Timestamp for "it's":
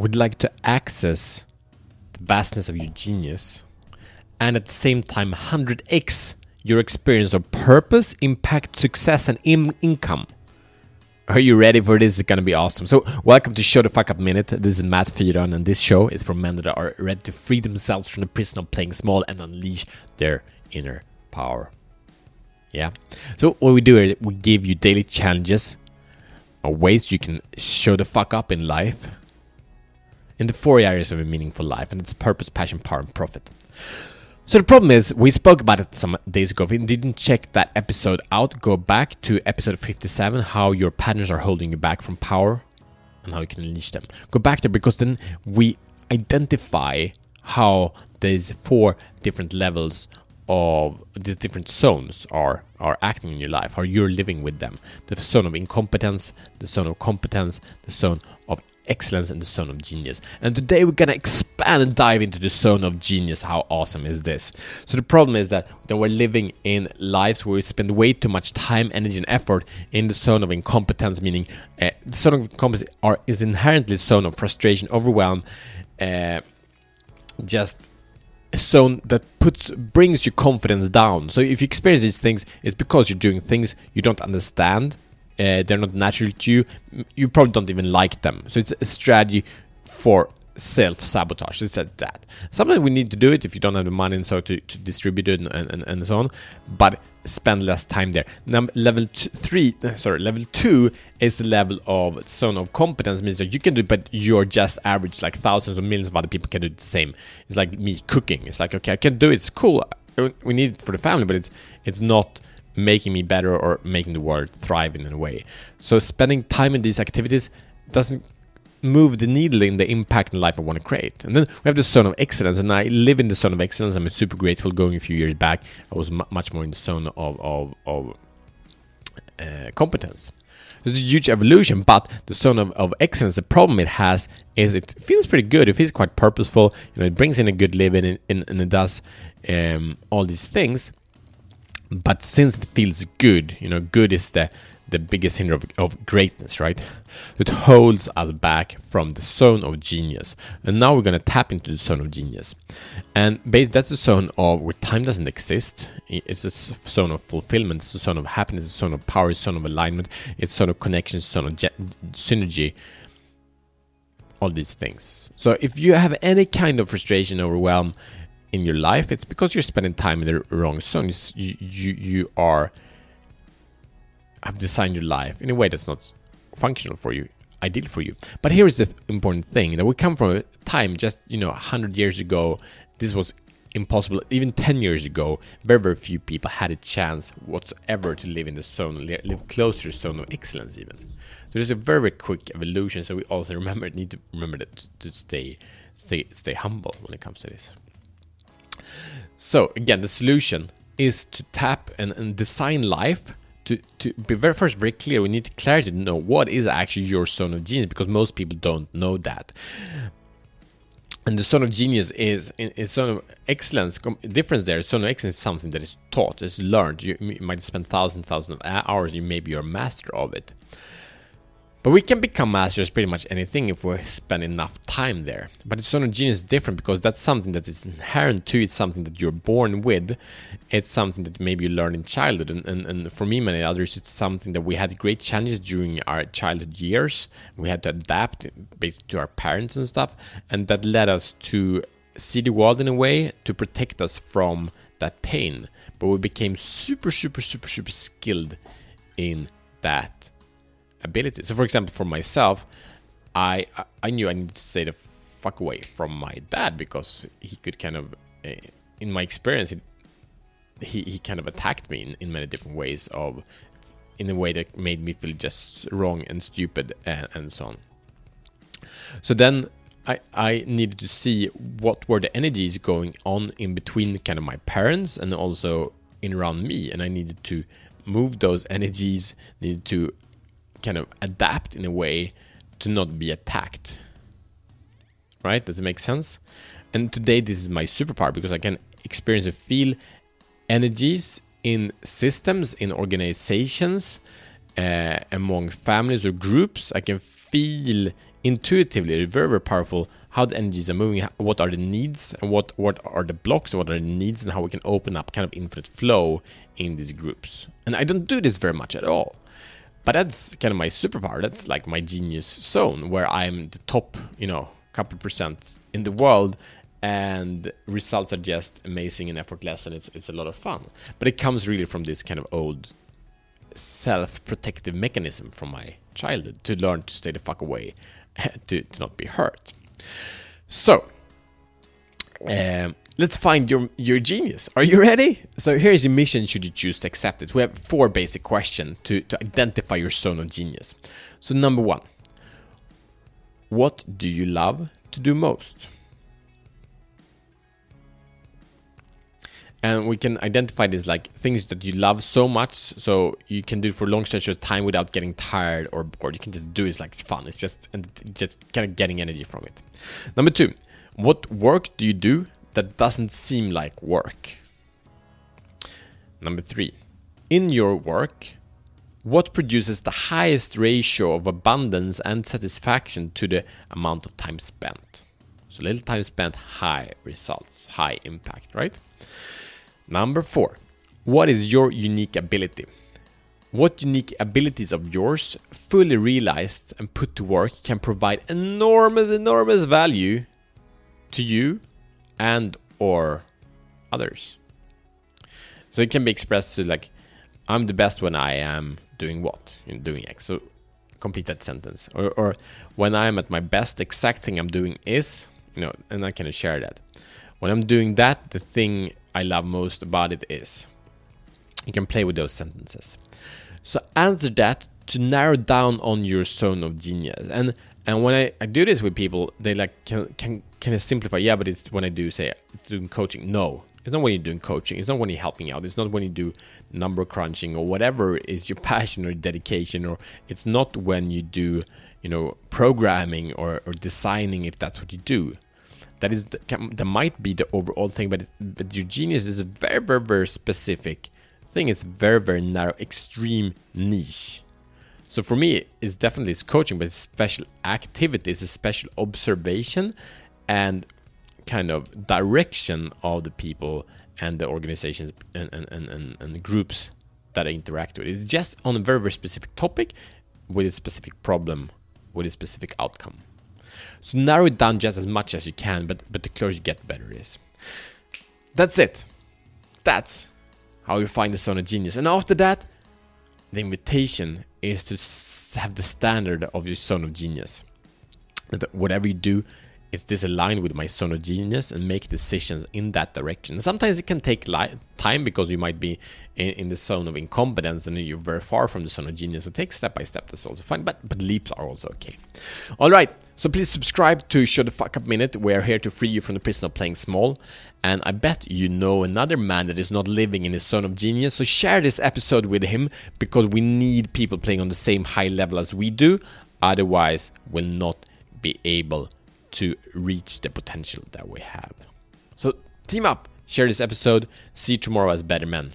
12.18-12.26, 32.00-32.14, 82.62-82.74, 88.60-88.74, 91.62-91.78, 107.48-107.56, 108.46-108.60, 109.34-109.50, 111.36-111.50, 111.86-112.00, 130.82-130.96, 156.08-156.44, 157.82-157.94, 158.64-158.74, 159.30-159.40, 160.38-160.52, 161.18-161.28, 169.12-169.24, 225.78-225.88, 228.62-228.74, 230.70-230.90, 233.96-234.10, 319.94-320.10, 320.14-320.28, 356.90-357.00, 357.46-357.56, 421.68-421.90, 422.72-422.88, 424.04-424.12, 424.98-425.08, 425.84-425.96, 430.48-430.66, 441.88-442.02, 446.02-446.16, 446.52-446.62, 447.06-447.16, 458.26-458.44